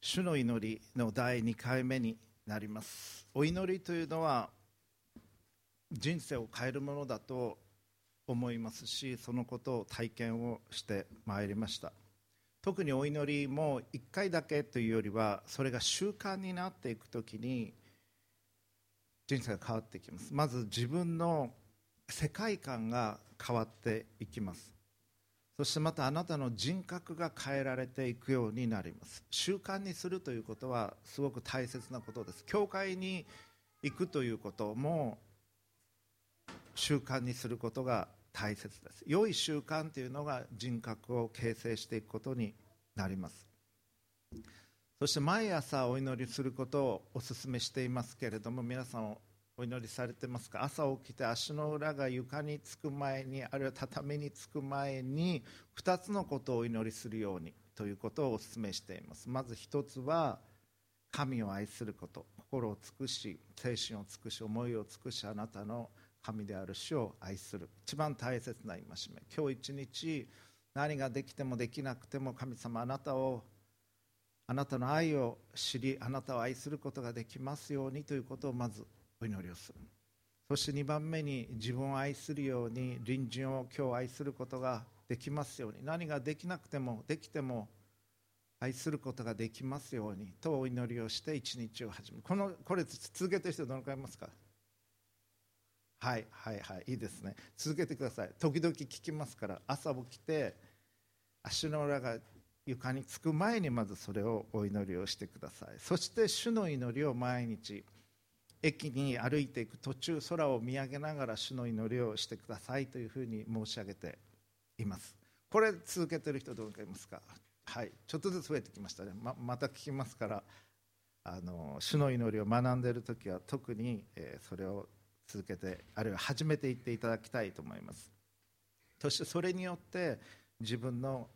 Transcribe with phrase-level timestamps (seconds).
[0.00, 3.26] 主の祈りの第2回目になります。
[3.34, 4.50] お祈りというのは
[5.90, 7.58] 人生を変えるものだと
[8.26, 11.92] 思いますしそのことを体験をしてまいりました。
[12.62, 17.72] 特にお祈りも1回だけというよりはそれが習慣になっていくときに
[19.28, 20.34] 人生が変わってきます。
[20.34, 21.52] まず自分の
[22.08, 24.75] 世界観が変わっていきます。
[25.58, 29.24] そしてまたあなたの人格が変えられていくようになります。
[29.30, 32.44] 習慣にするということはすごく大切なことです。
[32.44, 33.24] 教会に
[33.82, 35.16] 行くということも
[36.74, 39.02] 習慣にすることが大切です。
[39.06, 42.54] 良い習慣というのが人格を形成していくことに
[42.94, 43.46] なります。
[44.98, 49.16] そして毎朝お祈りすることをお勧めしていますけれども皆さん
[49.58, 50.62] お祈りされてますか？
[50.62, 55.42] 朝起きて足の裏が床につく前にあるいは畳につく前に
[55.82, 59.30] 2つのことをお祈りするようにということをお勧めしています。
[59.30, 60.40] まず1つは
[61.10, 65.88] 神を愛すること心を尽くし精神を尽くし思いを尽くしあなたの
[66.22, 67.70] 神である主を愛する。
[67.86, 68.82] 一番大切な戒
[69.14, 69.22] め。
[69.34, 70.28] 今日一日
[70.74, 73.42] 何ができてもできなくても神様あなたを
[74.48, 78.86] あなたの愛を知りあなたを愛することができますようにということをまず
[79.20, 79.78] お祈りをする。
[80.48, 85.78] そして2番目に自分を愛するように隣人を今日愛することができますように。
[85.84, 87.68] 何ができなくてもできても
[88.60, 90.32] 愛することができますように。
[90.40, 94.28] とお祈りをして一日を始めこのこれ続けてる人どのくらいいますか？
[95.98, 97.34] はいはいはいいいですね。
[97.56, 98.30] 続けてください。
[98.38, 99.60] 時々聞きますから。
[99.66, 100.54] 朝起きて
[101.42, 102.18] 足の裏が
[102.66, 105.68] 床につく前にまずそれをお祈りをしてください。
[105.78, 107.84] そして主の祈りを毎日
[108.66, 114.18] 駅に歩いていく途中空を見上げながら主の祈りをしてくださいというふうに申し上げて
[114.78, 115.16] います。
[115.48, 117.20] これ続けてる人どのくらいいますか？
[117.66, 117.92] はい。
[118.06, 119.12] ちょっとずつ増えてきましたね。
[119.14, 120.42] ままた聞きますから
[121.22, 124.88] あの主の祈りを学んでいる時は特に、えー、それを
[125.28, 128.12] 続けてあるいは始めていっていただきたいと思います。
[129.00, 130.18] そしてそれによって
[130.60, 131.28] 自分の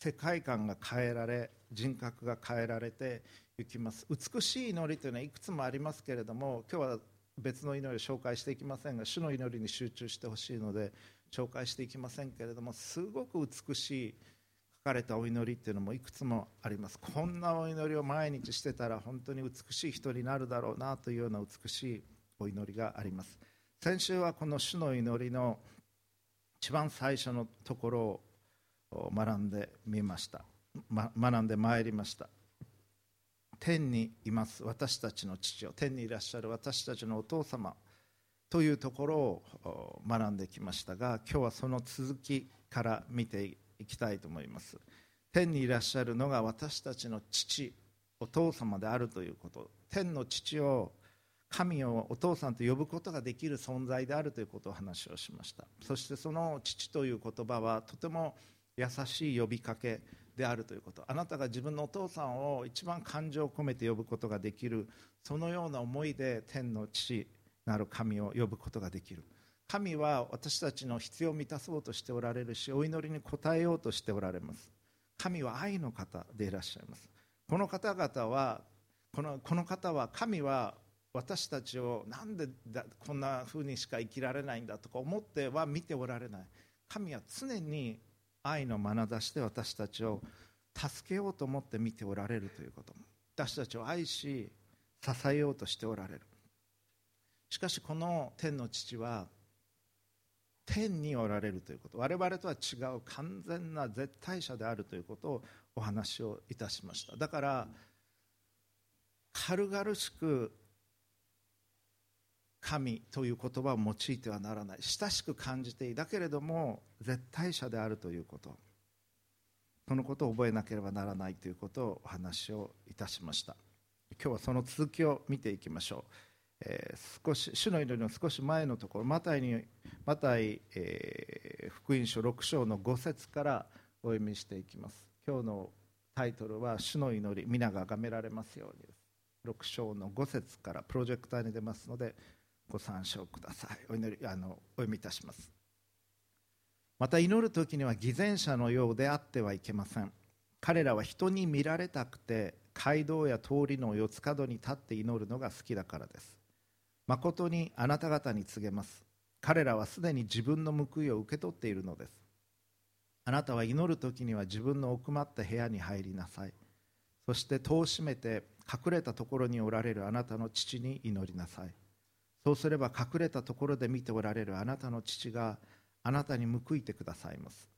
[0.00, 3.22] 世界観が変えられ人格が変えられて
[3.56, 4.04] いきます。
[4.10, 6.98] 美しい祈りというのはいくつもありますけれども今日は
[7.38, 10.92] 別の祈りを紹介していきませんが主の祈りに集中してほしいので
[11.32, 14.14] 紹介していきませんけれどもすごく美しい
[14.84, 16.98] 書かれたお祈りっていうのもいくつもあります。
[16.98, 22.04] こんなお祈りを毎日してたら本当に美しい人になるだろうなというような美しい
[22.40, 23.38] お祈りがあります。
[23.80, 25.58] 先週はこの主の祈りの
[26.60, 28.20] 一番最初のところ
[28.90, 30.44] を学んでみました、
[30.90, 32.28] ま、学んでまいりました。
[33.60, 34.62] 天にいます。
[34.62, 37.74] 私たちの父を天にいらっしゃる私たちのお父様
[38.50, 44.78] というところを学んできましたが今日はその続きから見ていきたいと思います。
[45.32, 47.74] 天にいらっしゃるのが私たちの父
[48.20, 49.70] お父様であるということ。
[49.90, 50.92] 天の父を
[51.48, 55.64] 神をお父さんと呼ぶことができる存在であるということを話をしました。
[55.82, 58.36] そしてその父という言葉はとても
[58.76, 60.00] 優しい呼びかけ
[60.36, 61.04] であるということ。
[61.06, 64.88] あなたが自分のお父さんを一番感情を込めて呼ぶことができる。
[65.22, 67.26] そのような思いで天の父
[67.64, 69.24] なる神を呼ぶことができる。
[69.68, 74.70] 神は私たちの必要を満たそうとしておられるしお祈りに応えようとしておられます。
[75.16, 77.08] 神は愛の方でいらっしゃいます。
[77.48, 78.60] この方々は
[79.14, 80.74] このこの方は神は
[81.12, 86.46] 私たちをなんでだこんな風にしか生きられないんだとか思っては見ておられない。
[86.88, 88.00] 神は常に
[88.44, 90.22] 愛の眼差しで私たちを
[90.76, 92.94] 助けようと思って見ておられるということ。
[93.34, 94.52] 私たちを愛し
[95.02, 96.20] 支えようとしておられる。
[97.50, 99.26] しかしこの天の父は
[100.66, 101.98] 天におられるということ。
[101.98, 105.44] 我々とは違う完全な絶対者であるということを
[105.74, 107.16] お話をいたしました。
[107.16, 107.68] だから
[109.32, 110.52] 軽々しく
[112.64, 114.78] 神という言葉を用いてはならない。
[114.80, 115.94] 親しく感じていい。
[115.94, 118.56] だけれども絶対者であるということ。
[119.86, 123.54] そのことを覚えなければならないということをお話をいたしました。
[124.12, 126.12] 今日はその続きを見ていきましょう、
[126.64, 129.62] えー、少し主の祈りの少し前のところマタイに
[130.06, 133.66] マタイ、えー、福音書6章の5節から
[134.02, 135.04] お読みしていきます。
[135.26, 135.70] 今日の
[136.14, 139.04] タイトルは「主の祈り皆が崇められますように」です。
[139.46, 142.14] 6章の5節からプロジェクターに出ますので
[142.68, 143.78] ご参照ください。
[143.88, 145.50] お祈りあのお読みいたします。
[146.98, 150.12] また祈る時には偽善者のようであってはいけません。
[150.60, 156.36] 彼らは人に見られたくて街道や通りの四つ角に立って祈るのが好きだからです。
[157.06, 159.04] 誠にあなた方に告げます。
[159.40, 162.10] 彼らはすでに自分の報いを受け取っているのです。
[163.26, 166.54] あなたは祈る時には自分の奥まった部屋に入りなさい。
[167.26, 171.74] そして戸を閉めて隠れたところにおられるあなたの父に祈りなさい。
[172.44, 175.58] そうすれば隠れたところで見ておられるあなたの父が
[176.02, 177.70] あなたに報いてくださいます。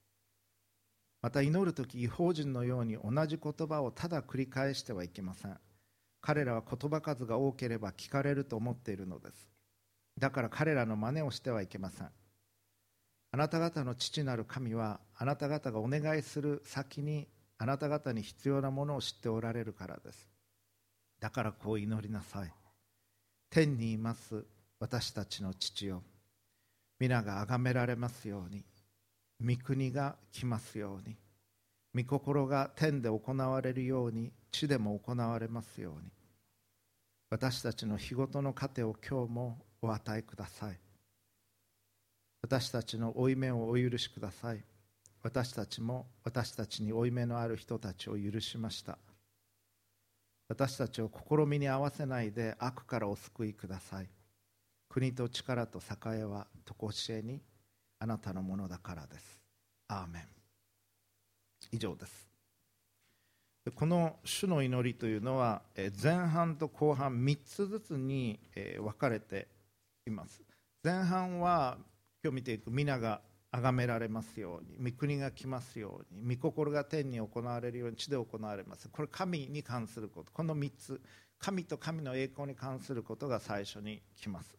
[1.23, 5.57] また祈る時違法人のように同じ言葉をただ繰り返してはいけません。
[6.21, 9.49] 彼らは言葉数が多ければ聞かれると思っているのです。
[10.19, 12.09] だから彼らの真似をしてはいけません。
[13.31, 17.29] あなた方の父なる神はあなた方がお願いする先に
[17.59, 20.29] あなた方に必要なものを知っておられるからです。
[21.21, 22.53] だからこう祈りなさい。
[23.51, 24.45] 天にいます。
[24.79, 26.03] 私たちの父よ。
[26.99, 28.65] 皆が崇められますように。
[29.41, 31.17] 御国が来ますように。
[31.95, 34.33] 御心が天で行われるように。
[34.51, 36.11] 地でも行われますように。
[37.31, 40.79] 私たちの日ごとの糧を今日もお与えください。
[42.43, 44.63] 私たちの負い目をお許しください。
[45.23, 48.99] 私たちも私たちに負い目のある人たちを許しました。
[50.49, 54.09] 私たちを試みに合わせないで悪からお救いください。
[54.97, 56.47] 国と力と栄えは
[56.81, 57.43] 常しえに
[57.99, 59.43] あなたのものだからです。
[59.89, 60.23] アーメン。
[61.71, 62.31] 以上です。
[63.75, 65.61] この主の祈りというのは
[66.03, 69.49] 前半と後半3つずつに分かれて
[70.07, 70.41] います。
[70.83, 71.77] 前半は
[72.25, 73.21] 今日見ていく皆が
[73.53, 78.89] 崇められますように御国が来ますように御心が天に行われるように地で行われます。
[78.89, 80.33] これ神に関すること。
[80.33, 80.99] この3つ。
[81.39, 84.57] 神と神の栄光に関することが最初に来ます。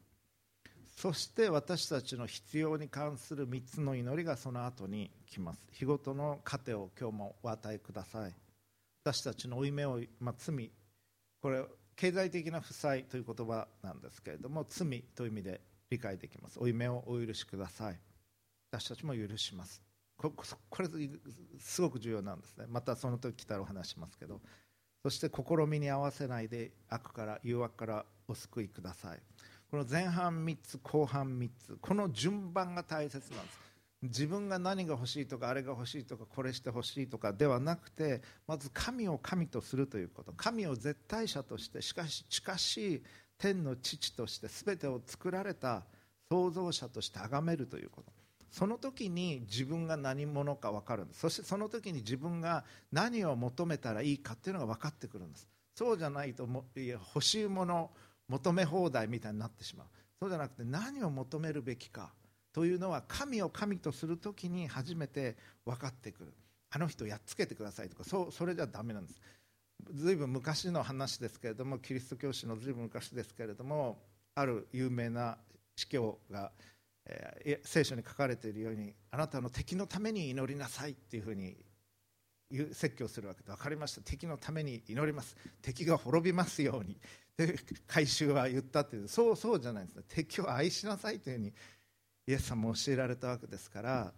[0.98, 5.62] そして私たちの必要に関する3つの祈りがその後に来ます。
[5.72, 8.34] 日ごとの糧を今日もお与えください。
[9.04, 10.72] 私たちの負い目を、まあ、罪。
[11.40, 11.64] これ
[11.96, 15.62] 経済的な負債という言葉なんですけれども罪という意味で
[15.92, 16.60] 理解できます。
[16.60, 18.00] 負い目をお許しください。
[18.72, 19.84] 私たちも許します。
[20.18, 20.34] こ
[20.80, 20.90] れ
[21.60, 22.66] すごく重要なんですね。
[22.68, 24.42] またその時来たらお話しますけど。
[25.04, 29.20] そして試みに合わせないで悪から誘惑からお救いください。
[29.70, 33.60] この前半3つ後半3つこの順番が大切なんです。
[34.04, 40.32] 自分が何が欲しいとかあれが欲しいとかこれして欲しいとかではなくてまず神を神とするということ。
[40.34, 43.04] 神を絶対者としてしかし近しい
[43.38, 45.84] 天の父として全てを作られた
[46.30, 48.12] 創造者として崇めるということ。
[48.50, 51.20] その時に自分が何者か分かるんです。
[51.20, 55.48] そしてその時に自分が何を求めたらいいかっていうのが分かってくるんです。
[55.76, 57.92] そうじゃないともいや欲しいもの
[58.28, 59.88] 求め放題みたいになってしまう。
[60.20, 62.12] そうじゃなくて何を求めるべきか。
[62.54, 66.34] というのは神を神とする時に初めて分かってくる。
[66.70, 68.04] あの人やっつけてくださいとか。
[68.04, 69.22] そうそれじゃだめなんです。
[69.94, 74.00] ずいぶん昔の話ですけれどもキリスト教師のずいぶん昔ですけれども
[74.36, 75.38] ある有名な
[75.76, 76.52] 司教が、
[77.06, 81.56] えー、聖書に書かれているようにあなたの敵のために祈りなさいっていうふうに
[82.72, 84.02] 説教するわけで分かりました。
[84.02, 85.36] 敵のために祈ります。
[85.62, 86.98] 敵が滅びますように。
[87.88, 91.54] 回収は言ったっていうそうそうじゃないです敵を愛しなさいというふうに
[92.26, 94.14] イエス様も教えられたわけですから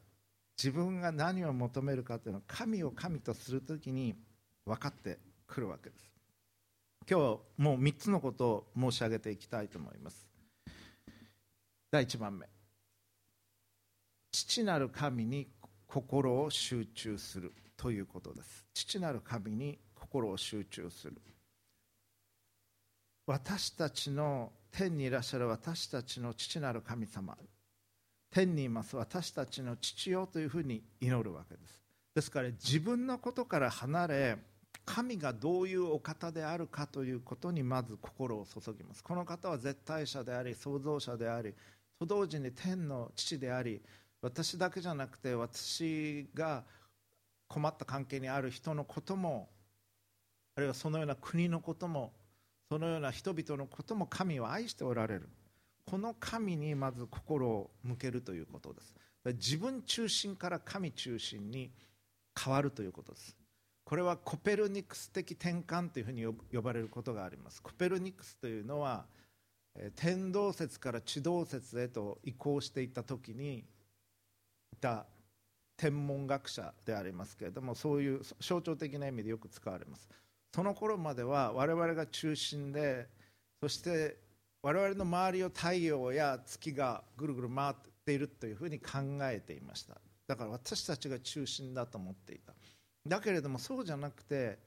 [0.57, 4.15] 自分が何を求めるかというのは神を神とするときに
[4.65, 6.09] 分かってくるわけです。
[7.09, 10.27] 今日もう3つのことを申し上げていきたいと思います。
[11.89, 12.45] 第1番目。
[14.31, 15.47] 父なる神に
[15.87, 18.65] 心を集中するということです。
[18.73, 21.19] 父なる神に心を集中する。
[23.29, 27.37] 私たちの天にいらっしゃる私たちの父なる神様。
[28.31, 28.95] 天にいます。
[28.95, 31.83] 私たちの父よというふうに祈るわけです。
[32.15, 34.37] ですから自分のことから離れ
[34.83, 39.03] 神がどういうお方であるかということにまず心を注ぎます。
[39.03, 41.53] この方は絶対者であり創造者であり
[41.99, 43.79] と同時に天の父であり
[44.23, 46.63] 私だけじゃなくて私が
[47.47, 49.49] 困った関係にある人のことも
[50.55, 52.11] あるいはそのような国のことも
[52.69, 55.29] そのような人々のことも神は愛しておられる。
[55.85, 58.95] この神にまず心を向けるということです。
[59.25, 61.71] 自分中心から神中心に
[62.39, 63.35] 変わるということです。
[63.83, 67.59] これはコペルニクス的転換というふうに呼ばれることがあります。
[67.59, 69.05] コペルニクスというのは
[69.95, 73.65] 天動説から地動説へと移行していった時に
[74.71, 75.07] いた
[75.75, 80.07] 天文学者でありますけれどもそういう象徴的な意味でよく使われます。
[80.53, 83.07] その頃までは我々が中心で
[83.61, 84.17] そして
[84.61, 87.73] 我々の周りを太陽や月がぐるぐる回っ
[88.05, 89.95] ているというふうに考えていました。
[90.27, 92.53] だから私たちが中心だと思っていた。
[93.07, 94.59] だけれどもそうじゃなくて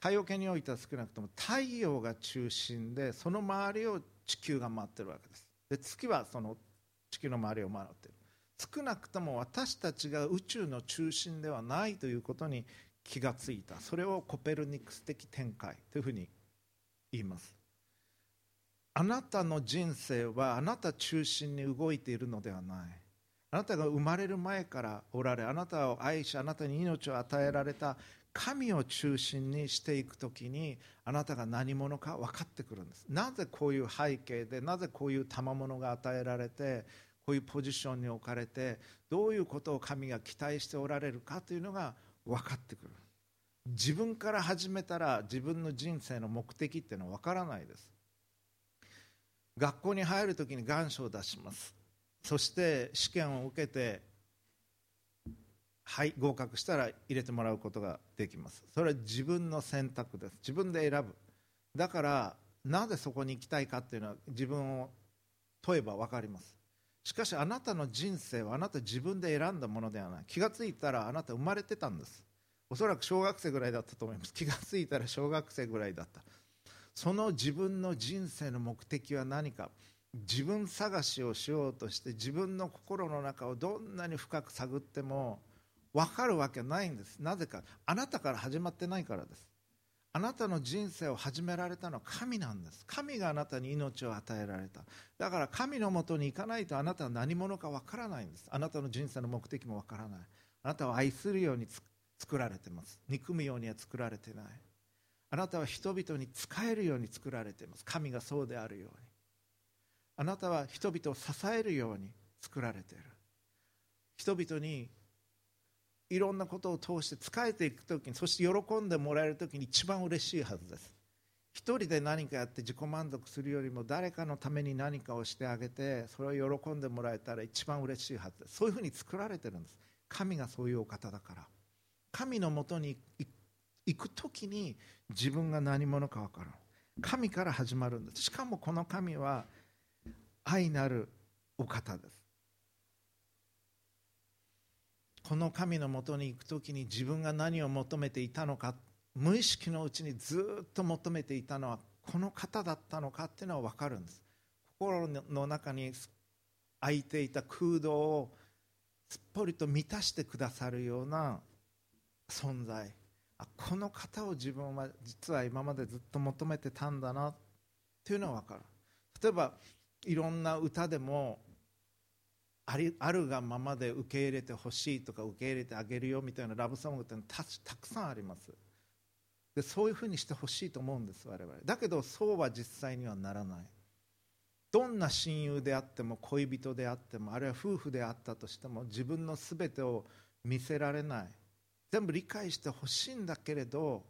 [0.00, 5.44] 太陽系においては少なくとも太陽が中心でその周りを地球が回ってるわけです。
[5.70, 6.56] で月はその
[7.10, 8.14] 地球の周りを回っている。
[8.76, 12.64] 少なくとも私たちが宇宙の中心ではないということに
[13.04, 13.78] 気がついた。
[13.78, 16.28] それをコペルニクス的展開というふうに
[17.12, 17.54] 言います。
[18.94, 23.04] あなたの人生はあなた中心に動いているのではない。
[23.50, 27.96] あなたが生まれる前からおられあなたを愛しあなたに命を与えられた
[28.32, 33.06] 神を中心にしていくときにあなたが何者か分かってくるんです。
[33.08, 36.84] なぜこういう背景でなぜこういう賜物が与えられて
[37.26, 41.94] こういうポジションに置かれてどういうことを神が期待しておられるかというのが
[42.26, 42.90] 分かってくる。
[43.66, 47.90] 自分から始めたら自分の人生の目的っていうのは分からないです。
[49.56, 51.74] 学校に入るときに願書を出します。
[52.24, 54.02] そして試験を受けて
[55.84, 58.64] はい合格したら入れてもらうことができます。
[58.74, 60.34] それは自分の選択です。
[60.40, 61.14] 自分で選ぶ。
[61.76, 64.90] だからなぜそこに行きたいかっていうのは自分を
[65.62, 66.56] 問えば分かります。
[67.04, 70.24] しかしあなたの人生はあなた自分で選んだものではない。
[70.26, 72.24] 気がついたらあなた生まれてたんです。
[72.70, 74.32] おそらく小学生ぐらいだったと思います。
[74.32, 76.22] 気がついたら小学生ぐらいだった。
[76.94, 79.70] その自分の人生の目的は何か。
[80.14, 85.40] 自分探しをしようとして自分の心の中をどんなに深く探っても
[85.92, 87.18] 分かるわけないんです。
[87.18, 87.62] なぜか。
[87.84, 89.44] あなたから始まってないからです。
[90.16, 92.84] あなたの人生を始められたのは神なんです。
[92.86, 94.84] 神があなたに命を与えられた。
[95.18, 98.46] だから神のもとに行かないとあなたは何者か分からないんです。
[98.48, 100.20] あなたの人生の目的も分からない。
[100.62, 101.66] あなたは愛するように
[102.16, 103.00] 作られてます。
[103.08, 104.44] 憎むようには作られてない。
[105.30, 107.84] あなたは人々に仕えるように作られています。
[107.84, 108.94] 神がそうであるように。
[110.16, 113.04] あなたは人々を支えるように作られている。
[114.16, 114.88] 人々に
[116.10, 120.92] いろんなことを通して仕えていく時にそして喜んでもらえる時に一番嬉しいはずです。
[121.52, 128.56] 一人で何かやって自己満足するよりも誰かのために何かをしてあげてそれを喜んでもらえたら一番嬉しいはずです。
[128.56, 129.76] そういうふうに作られてるんです。
[130.08, 131.46] 神がそういうお方だから。
[132.12, 132.96] 神のもとに
[133.86, 134.76] 行く時に
[135.10, 136.54] 自分が何者か分からん。
[137.00, 138.22] 神から始まるんです。
[138.22, 139.46] しかもこの神は
[140.44, 141.08] 愛なる
[141.56, 142.23] お方です。
[145.26, 148.74] この神のもとに行く時に自分が何を求めていたのか
[149.14, 151.78] 無意識のうちにずっと求めていたのは
[152.12, 154.22] この方だったのかっていうのは分かるんです。
[154.78, 155.92] 心の中に
[156.80, 158.34] 空いていた空洞を
[159.08, 161.40] すっぽりと満たしてくださるような
[162.28, 162.92] 存在。
[163.38, 167.34] あこの方を自分は実は今までずっと求めてたんだなっ
[168.04, 168.60] ていうのは分かる。
[169.22, 169.54] 例えば
[170.04, 171.38] いろんな歌でも
[172.66, 178.52] ありあるがままで受け入れてほしいとか受け入れてあげるよみたいなラブソングってたたくさんあります。
[179.54, 181.54] でそういうふうにしてほしいと思うんです我々。
[181.64, 183.58] だけどそうは実際にはならない。
[184.72, 190.06] どんな親友であっても恋人であってもあるいは夫婦であったとしても自分の全てを
[190.42, 191.28] 見せられない。
[191.92, 194.04] 全部理解してほしいんだけれど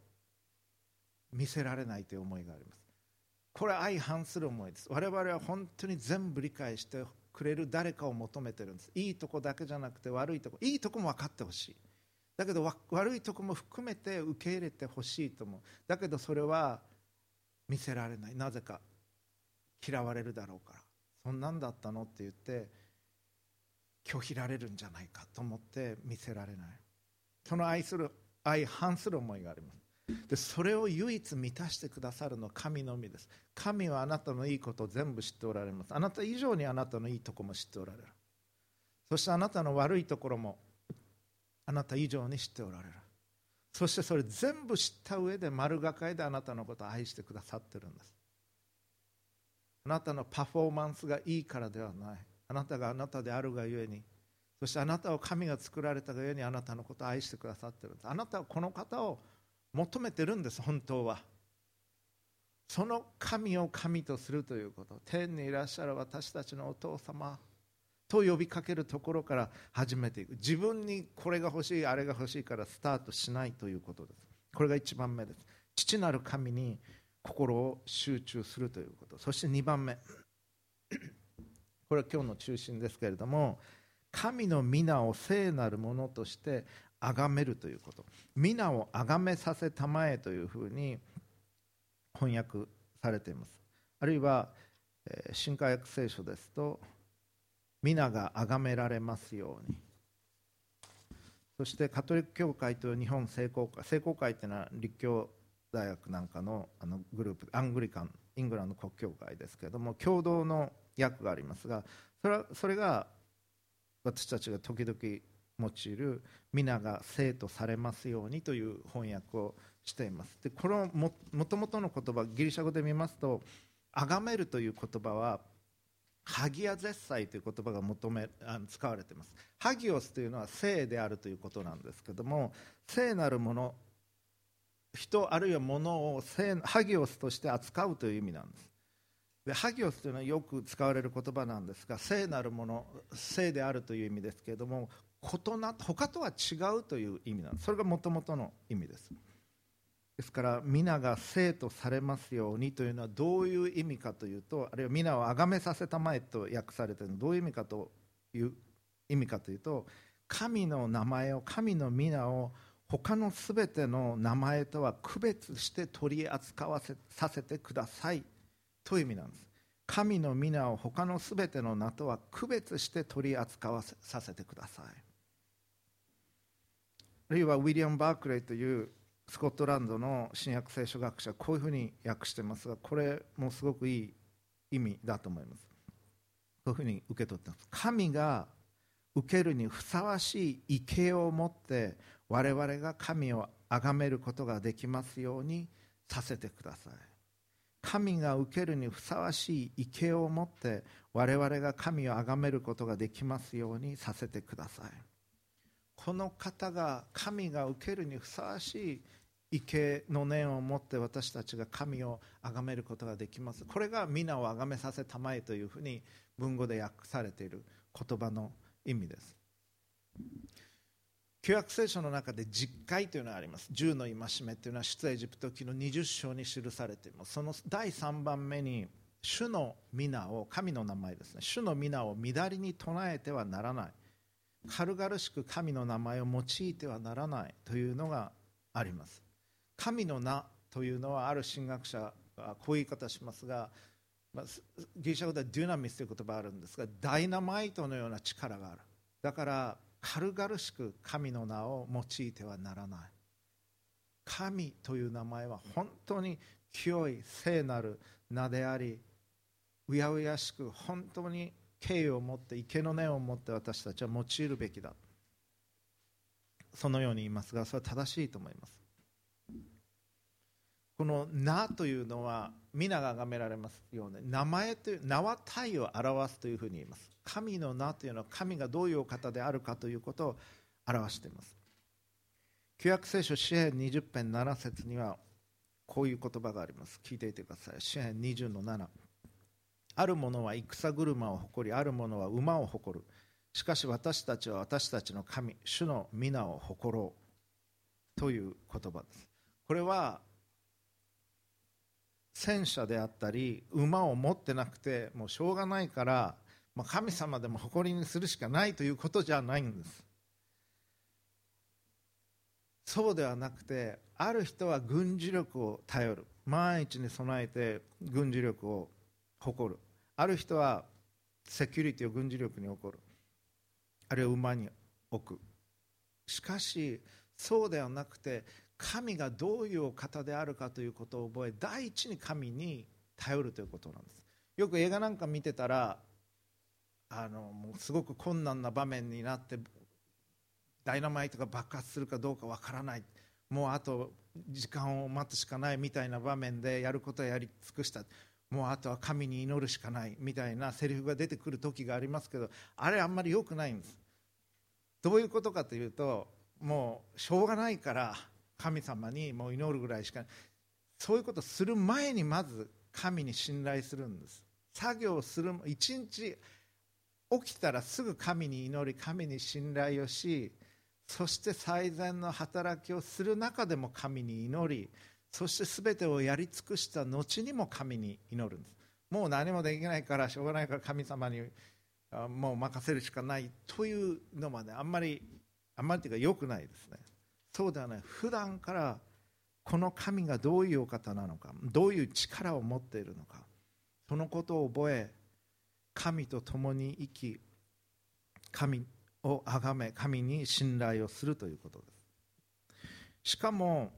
[1.33, 2.79] 見せられないという思いがあります。
[3.53, 4.89] これは相反する思いです。
[4.91, 7.05] 我々は本当に全部理解して
[7.35, 8.91] くれる誰かを求めてるんです。
[8.95, 10.59] いいとこだけじゃなくて悪いとこ。
[10.61, 11.77] いいとこも分かってほしい。
[12.37, 15.61] だけど悪いとこも含めて受け入れてほしいと思う。
[15.87, 16.81] だけどそれは
[17.69, 18.37] 見せられない。
[18.37, 18.81] なぜか
[19.87, 20.81] 嫌われるだろうから。
[21.25, 22.69] そんなんだったのって言って
[24.07, 26.69] 拒否られるんじゃないかと思って見せられない。
[27.45, 28.11] その愛する
[28.45, 29.84] 相反する思いがあります。
[30.29, 33.29] でそれを唯一満たしてくださるのは神のみです。
[33.55, 35.95] 神はあなたのいいことを全部知っておられます。
[35.95, 38.05] あなた以上にあなたのいいとこも知っておられる。
[39.11, 40.59] そしてあなたの悪いところも
[41.67, 42.91] あなた以上に知っておられる。
[43.73, 48.15] そしてそれ全部知った上で丸がかりであなたのことを愛してくださってるんです。
[49.87, 52.19] あなたのパフォーマンスがいいからではない。
[52.49, 54.03] あなたがあなたであるがゆえに
[54.61, 58.07] そしてあなたを神が作られたがゆえにあなたのことを愛してくださってるんです。
[58.07, 59.19] あなたはこの方を
[59.75, 61.19] 求めてるんです本当は。
[62.69, 65.01] その神を神とするということ。
[65.05, 67.39] 天にいらっしゃる私たちのお父様。
[68.09, 70.33] と呼びかけるところから始めていく。
[70.35, 74.21] 自分にこれが欲しいあれが欲しいからスタートしないということです。
[74.55, 75.45] これが1番目です。
[75.75, 76.79] 父なる神に
[77.23, 79.19] 心を集中するということ。
[79.19, 79.99] そして2番目。
[81.89, 83.59] これは今日の中心ですけれども
[84.11, 86.65] 神の皆を聖なるものとして
[87.13, 88.05] 崇めるということ。
[88.35, 90.99] 皆を崇めさせたまえというふうに
[92.15, 92.69] 翻訳
[93.03, 93.61] されています。
[94.01, 94.49] あるいは、
[95.07, 96.81] え、新科学聖書ですと
[97.83, 99.77] 皆が崇められますように。
[101.57, 103.85] そしてカトリック教会と日本聖公会。
[103.85, 105.31] 聖公会というのは立教
[105.73, 111.85] 大学なんかのあのグループアングリカンイングランド国教会ですけれども共同の訳がありますが
[112.23, 113.07] それはそれが
[114.05, 114.97] 私たちが時々
[115.59, 120.39] 用いる皆が生とされますようにという翻訳をしています。
[120.43, 123.41] でこのもともとの言葉ギリシャ語で見ますと
[123.93, 125.41] 崇めるという言葉は
[126.25, 129.33] ハギア絶祭という言葉が求めあの使われています。
[129.59, 132.53] ハギオスというのは聖であるということなんですけども
[132.87, 133.75] 聖なるもの
[134.95, 138.71] 人あるいは物を聖ハギオスとして扱うという意味なんです。
[139.45, 144.89] でハギオスというのはよく使われる言葉なんですが聖なるもの聖であるという意味ですけれども
[145.25, 149.11] 異な他とは違うという意味なんですそれがもともとの意味です。
[150.17, 157.91] ですから皆が生とされますようにというのはどういう意味かというとあるいは皆を崇めさせたまえと訳されているのはどういう意味かと
[158.33, 158.53] いう
[159.09, 159.87] 意味かというと
[160.29, 162.53] 神の名前を神の皆を
[162.89, 168.23] 他のすべての名前とは区別して取り扱わせさせてください
[168.85, 169.45] という意味なんです。
[169.87, 175.04] 神の皆を他のすべての名とは区別して取り扱わせさせてください。
[177.31, 178.89] るいはウィリアム・バークレイという
[179.29, 184.15] スコットランドの新約聖書学者こういうふうに訳していますがこれもすごくいい
[184.71, 185.67] 意味だと思います。
[186.65, 187.69] こういうふうに受け取ってます。
[187.71, 188.47] 神が
[189.15, 191.97] 受けるにふさわしい畏敬を持って
[192.29, 195.69] 我々が神を崇めることができますように
[196.09, 196.93] させてください。
[197.83, 205.14] 神が受けるにふさわしい畏敬を持って我々が神を崇めることができますようにさせてください。
[206.05, 209.03] この方が神が受けるにふさわしい
[209.51, 213.65] 畏敬の念を持って私たちが神を崇めることができます。
[213.65, 216.03] これが皆を崇めさせたまえというふうに
[216.37, 217.65] 文語で訳されている
[217.99, 218.53] 言葉の
[218.85, 219.35] 意味です。
[221.41, 223.73] 旧約聖書の中で実会というのがあります。
[223.73, 227.33] 10の戒めというのは出エジプト記の20章に記されています。
[227.33, 228.89] その第3番目に
[229.23, 231.41] 主の皆を神の名前ですね。
[231.41, 233.93] 主の皆を乱りに唱えてはならない。
[234.69, 238.33] 軽々しく神の名前を用いてはならないというのが
[238.73, 239.23] あります。
[239.77, 243.71] 神の名というのはある神学者がこういう言い方しますが、
[244.33, 244.45] まあ、
[244.97, 248.81] ギリシャ語ではデュナミスという言葉があるんですがダイナマイトのような力がある。
[249.23, 253.01] だから軽々しく神の名を用いてはならない。
[254.25, 256.39] 神という名前は本当に
[256.73, 258.99] 清い聖なる名であり
[259.89, 261.53] うやうやしく本当に
[261.87, 264.95] 敬意を持って池の根を持って私たちは用いるべきだ。
[266.73, 268.73] そのように言いますがそれは正しいと思います。
[270.97, 277.11] この「名」というのは皆が崇められますよね名前という名は体を表すというふうに言います。
[277.23, 280.39] 神の名というのは神がどういうお方であるかということを
[280.87, 281.55] 表しています。
[282.79, 285.19] 旧約聖書詩篇20編7節には
[285.87, 286.99] こういう言葉があります。
[287.05, 287.81] 聞いていてください。
[287.81, 288.89] 詩篇20の7
[289.97, 293.05] ある者は戦車を誇りある者は馬を誇る。
[293.53, 297.13] しかし私たちは私たちの神主の皆を誇ろ
[298.17, 299.29] うという言葉です。
[299.69, 300.21] これは
[302.35, 306.35] 戦車であったり馬を持ってなくてもうしょうがないから、
[306.75, 310.05] まあ、神様でも誇りにするしかないということじゃないんです。
[312.87, 316.27] そうではなくてある人は軍事力を頼る。
[316.45, 318.91] 万一に備えて軍事力を
[319.41, 319.79] 誇る。
[320.17, 320.85] ある人は
[321.45, 323.01] セキュリティを軍事力に起こる。
[324.09, 324.69] あるいは馬に
[325.11, 325.41] 置く。
[326.27, 327.01] しかし
[327.37, 328.45] そうではなくて
[328.77, 334.23] 神がどういうお方であるかということを覚え第一に神に頼るということなんです。
[334.57, 335.99] よく映画なんか見てたら
[337.09, 339.59] あのもうすごく困難な場面になって
[340.85, 343.03] ダイナマイトが爆発するかどうかわからない。
[343.51, 344.13] もうあと
[344.49, 348.05] 時間を待つしかないみたいな場面でやることはやり尽くした。
[348.51, 353.99] もうあとは神に祈るしかないみたいなセリフが出てくる時がありますけどあれあんまり良くないんです。
[355.03, 356.29] どういうことかというと
[356.61, 358.15] もうしょうがないから
[358.57, 360.25] 神様にもう祈るぐらいしか
[360.99, 364.45] そういうことする前にまず神に信頼するんです。
[364.73, 366.37] 作業する一日
[367.31, 370.53] 起きたらすぐ神に祈り神に信頼をし
[371.07, 374.91] そして最善の働きをする中でも神に祈り
[375.35, 378.77] そして全てをやり尽くした後にも神に祈るんです。
[379.11, 381.43] もう何もできないからしょうがないから神様に
[382.29, 385.21] もう任せるしかないというのはねあんまり
[385.75, 386.99] あんまりというか良くないですね。
[387.53, 388.01] そうではない。
[388.05, 389.01] 普段から
[389.65, 393.39] この神がどういうお方なのかどういう力を持っているのか
[394.09, 395.11] そのことを覚え
[395.95, 397.41] 神と共に生き
[398.53, 398.87] 神
[399.25, 401.87] を崇め神に信頼をするということで
[403.25, 403.33] す。
[403.33, 403.91] しかも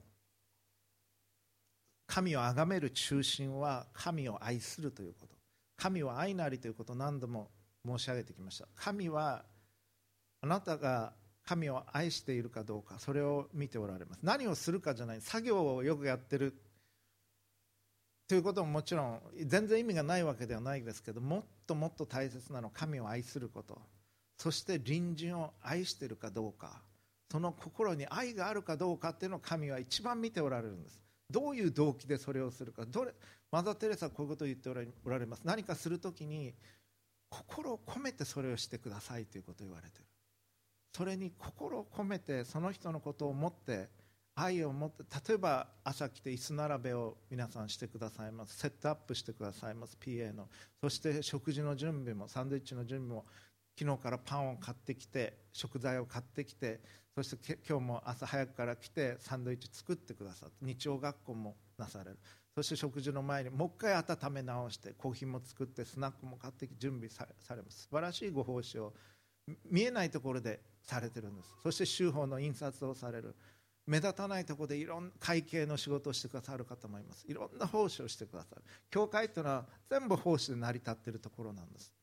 [2.17, 5.37] 神を崇める中心は神を愛するということ。
[5.77, 7.51] 神は愛なりということを何度も
[7.87, 8.67] 申し上げてきました。
[8.75, 9.45] 神は
[10.41, 11.13] あなたが
[11.45, 14.21] 神を愛しているかどうかそれを見ておられます。
[14.23, 15.21] 何をするかじゃない。
[15.21, 16.55] 作業をよくやってる。
[18.29, 23.79] ということももちろん全然意味がないわけではないですけどもっともっと大切なのは神を愛すること。
[24.39, 26.81] そして隣人を愛しているかどうか。
[27.31, 31.06] その心に愛があるかどうかっていうのを神は一番見ておられるんです。
[31.31, 32.85] どういう動機でそれをするか。
[32.87, 33.13] どれ
[33.51, 34.75] マザー・テレサはこういうことを言ってお
[35.11, 35.43] られます。
[35.45, 36.55] 何かするときに
[37.29, 40.07] 心を込めてそれをしてくださいということを言われている。
[40.97, 43.89] それに心を込めてその人のことを思って
[44.35, 48.57] 愛を持って例えば朝来て椅子並べを皆さんしてくださいます。
[48.57, 49.97] セットアップしてくださいます。
[50.01, 50.49] PA の。
[50.81, 53.27] そして食事の準備もサンドイッチの準備も
[53.79, 56.81] 昨日からパンを買ってきて食材を買ってきて
[57.17, 62.19] そして今日も朝早くから来てサンドイッチ作ってくださって日曜学校もなされる。
[62.55, 67.25] そして食事の前にもう一回温め直してコーヒーも作ってスナックも買って準備さ
[67.55, 67.85] れます。
[67.85, 68.93] 素晴らしいご奉仕を
[69.71, 71.49] 見えないところでされてるんです。
[71.63, 73.35] そして州法の印刷をされる。
[73.87, 77.25] 目立たないところでいろんな会計の仕事をしてくださる方もいます。
[77.27, 78.63] いろんな奉仕をしてくださる。
[78.91, 81.95] 教会というのは全部奉仕で成り立っているところなんです。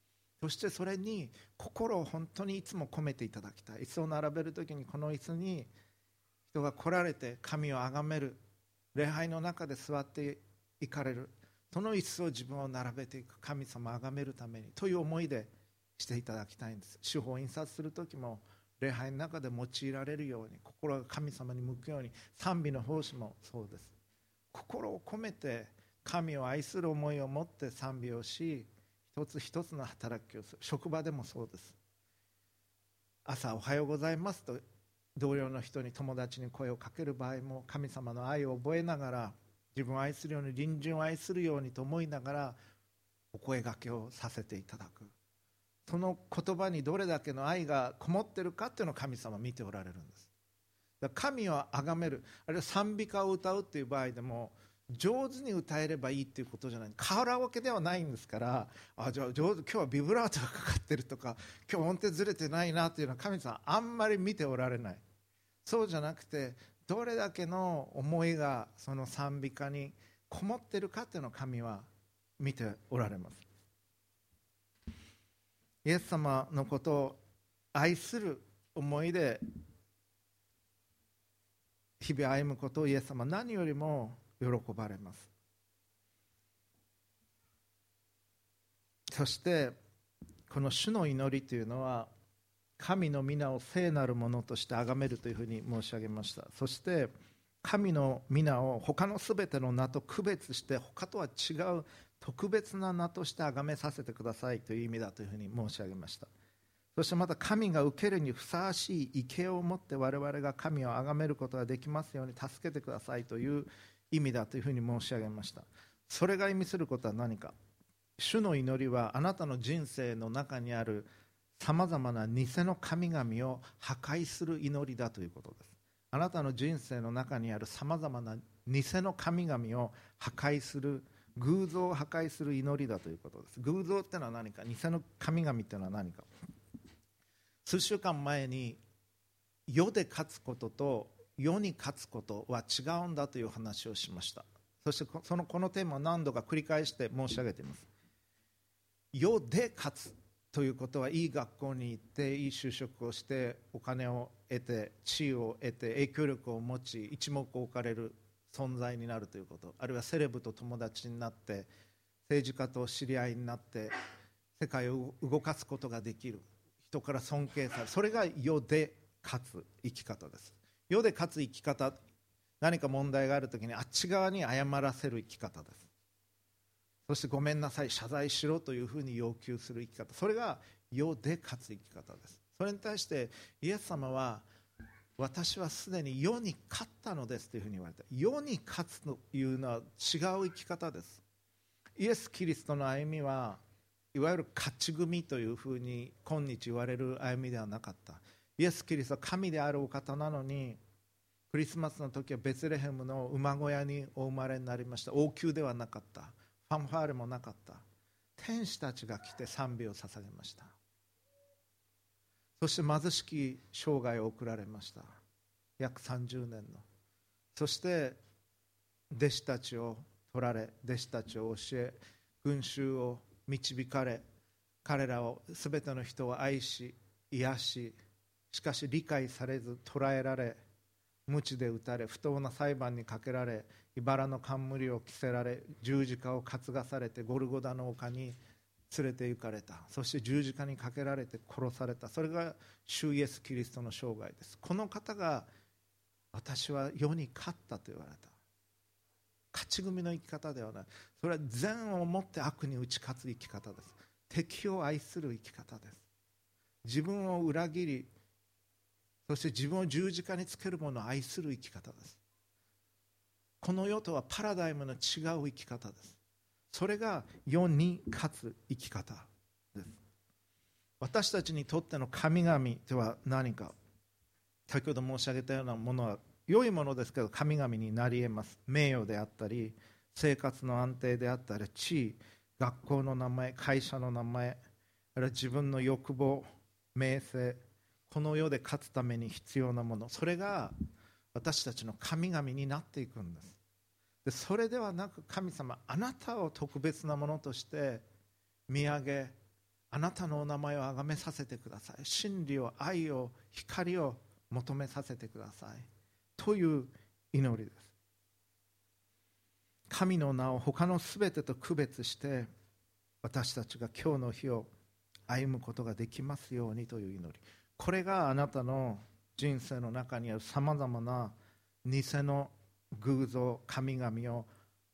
[0.43, 3.84] そしてそれに心を本当にいつも込めていただきたい。
[3.84, 5.65] 椅子を並べる時にこの椅子に
[6.51, 8.36] 人が来られて神を崇める。
[8.93, 10.39] 礼拝の中で座って
[10.82, 11.29] いかれる。
[11.73, 13.39] その椅子を自分を並べていく。
[13.39, 15.47] 神様を崇めるためにという思いで
[15.97, 16.99] していただきたいんです。
[17.10, 18.41] 手法を印刷する時も
[18.82, 22.12] 礼拝の中で用いられるように心が神様に向くように。
[22.36, 23.89] 賛美の奉仕もそうです。
[24.51, 25.67] 心を込めて
[26.03, 28.65] 神を愛する思いを持って賛美をし
[29.15, 30.58] 一つ一つの働きをする。
[30.60, 31.76] 職場でもそうです。
[33.23, 34.60] 朝おはようございますと
[35.15, 39.34] 同僚の人に友達に声をかける場合も神様の愛を覚えながら
[39.76, 42.56] 自分を愛するように隣人を愛するようにと思いながら
[43.32, 45.06] お声がけをさせていただく。
[45.88, 50.28] その言葉にどれだけの愛がこもってるかっていうのを神様は見ておられるんです。
[51.13, 54.52] 神を崇めるあるいは賛美歌を歌うっていう場合でも
[54.97, 56.91] 上手に歌えればいいっていうことじゃない。
[56.95, 61.36] カラオケではないんですからあじゃあ上手今日はビブラートがかかってるとか
[61.71, 64.97] 今日音程ずれてないなっていうのは神様あんまり見ておられない。
[65.65, 66.56] そうじゃなくて
[66.88, 69.93] どれだけの思いがその賛美歌に
[70.29, 71.82] こもってるかっていうのを神は
[72.39, 73.41] 見ておられます。
[75.86, 77.15] イエス様のことを
[77.73, 78.41] 愛する
[78.75, 79.39] 思いで
[81.99, 85.32] 日々歩むことをイエス様何よりも喜ばれます。
[89.12, 89.71] そして
[90.49, 92.08] この主の祈りというのは
[92.77, 96.47] 神の皆を聖なるものとして崇めるというふうに申し上げました。
[96.58, 97.10] そして
[97.62, 101.86] 神の皆を他のすべての名と区別して他とは違う
[102.19, 106.27] 特別な名として崇めさせてくださいという意味だというふうに申し上げました。
[106.95, 113.65] そしてまた神が受けるにふさわしい畏敬を持って我々が神を崇めることができますように助けてくださいという
[114.15, 115.63] 意味だというふうに申し上げました。
[116.08, 117.54] それが意味することは何か。
[118.19, 121.06] 主の祈りはあなたの人生の中にある
[121.60, 125.73] さまざまな偽の神々を破壊する祈りだということです。
[126.12, 128.36] あなたの人生の中にあるさまざまな
[128.67, 131.04] 偽の神々を破壊する
[131.38, 133.60] 偶像を破壊する祈りだということです。
[133.62, 134.63] 偶像ってのは何か？
[134.63, 136.23] 偽の神々ってのは何か？
[137.65, 138.78] 数週間前に
[139.65, 144.45] 世で勝つことと世に勝つことは違うんだという話をしました。
[144.85, 147.85] そしてそのこのテーマを何度か繰り返して申し上げています。
[149.13, 150.13] 世で勝つ
[150.51, 158.13] ということはいい学校に行っていい就職をしてお金を得て地位を得て影響力を持ち一目置かれる
[158.55, 159.73] 存在になるということ。
[159.79, 161.65] あるいはセレブと友達になって
[162.29, 163.89] 政治家と知り合いになって
[164.61, 166.41] 世界を動かすことができる。
[166.89, 167.87] 人から尊敬される。
[167.87, 168.93] それが世で
[169.23, 170.53] 勝つ生き方です。
[170.93, 171.93] 世で勝つ生き方
[172.62, 175.88] 何か問題がある時にあっち側に謝らせる生き方です。
[177.10, 180.13] そしてごめんなさい謝罪しろというふうに要求する生き方。
[180.13, 180.60] それが
[180.91, 182.39] 世で勝つ生き方です。
[182.58, 183.29] それに対して
[183.62, 184.41] イエス様は
[185.17, 188.03] 私はすでに世に勝ったのですというふうに言われた。
[188.10, 189.82] 世に勝つというのは違う
[190.45, 191.21] 生き方です。
[191.97, 193.58] イエス・キリストの歩みは
[194.13, 198.13] いわゆる勝ち組というふうに今日言われる歩みではなかった。
[198.58, 200.77] イエス・キリストは神であるお方なのに
[201.53, 205.13] クリスマスの時はベツレヘムの馬小屋にお生まれになりました。
[205.13, 206.21] 王宮ではなかった。
[206.21, 207.75] ファンファーレもなかった。
[208.35, 210.65] 天使たちが来て賛美を捧げました。
[212.59, 215.01] そして貧しき生涯を送られました。
[215.77, 216.79] 約30年の。
[217.55, 218.13] そして
[219.15, 219.97] 弟子たちを
[220.33, 221.93] 取られ弟子たちを教え
[222.43, 224.23] 群衆を導かれ
[224.83, 226.95] 彼らを全ての人を愛し
[227.29, 227.95] 癒し
[228.51, 230.57] しかし理解されず捕らえられ
[231.27, 238.36] 鞭で打たれ不当な裁判にかけられ茨の冠を着せられ十字架を担がされてゴルゴダの丘に
[238.97, 239.81] 連れて行かれた。
[239.89, 242.07] そして十字架にかけられて殺された。
[242.07, 242.55] それが
[242.86, 244.57] 主イエス・キリストの生涯です。
[244.59, 245.45] この方が
[246.31, 248.29] 私は世に勝ったと言われた。
[249.53, 250.83] 勝ち組の生き方ではない。
[251.21, 253.93] それは善をもって悪に打ち勝つ生き方です。
[254.29, 255.95] 敵を愛する生き方です。
[256.86, 258.05] 自分を裏切り
[259.27, 262.17] そして自分を十字架につける者を愛する生き方です。
[263.59, 266.17] この世とはパラダイムの違う生き方です。
[266.71, 269.13] それが世に勝つ生き方
[269.75, 269.88] です。
[270.99, 273.73] 私たちにとっての神々とは何か。
[274.67, 278.59] 先ほど申し上げたようなものは良いものですけど神々になり得ます。
[278.67, 279.73] 名誉であったり
[280.15, 282.15] 生活の安定であったり地位
[282.59, 284.49] 学校の名前会社の名前
[285.15, 286.43] あるいは自分の欲望
[286.95, 287.55] 名声
[288.13, 290.08] この世で勝つために必要なもの。
[290.08, 290.71] それが
[291.34, 293.58] 私たちの神々になっていくんです。
[294.26, 298.02] でそれではなく神様あなたを特別なものとして
[298.69, 299.32] 見上げ
[299.89, 302.06] あなたのお名前を崇めさせてください。
[302.06, 304.15] 真理を愛を光を
[304.52, 305.69] 求めさせてください。
[306.38, 306.86] という
[307.34, 307.84] 祈りです。
[309.89, 312.45] 神の名を他のすべてと区別して
[313.23, 314.67] 私たちが今日の日を
[315.26, 317.39] 歩むことができますようにという祈り。
[317.77, 318.99] これがあなたの
[319.36, 321.31] 人生の中にあるさまざまな
[321.86, 322.49] 偽の
[322.99, 324.45] 偶像神々を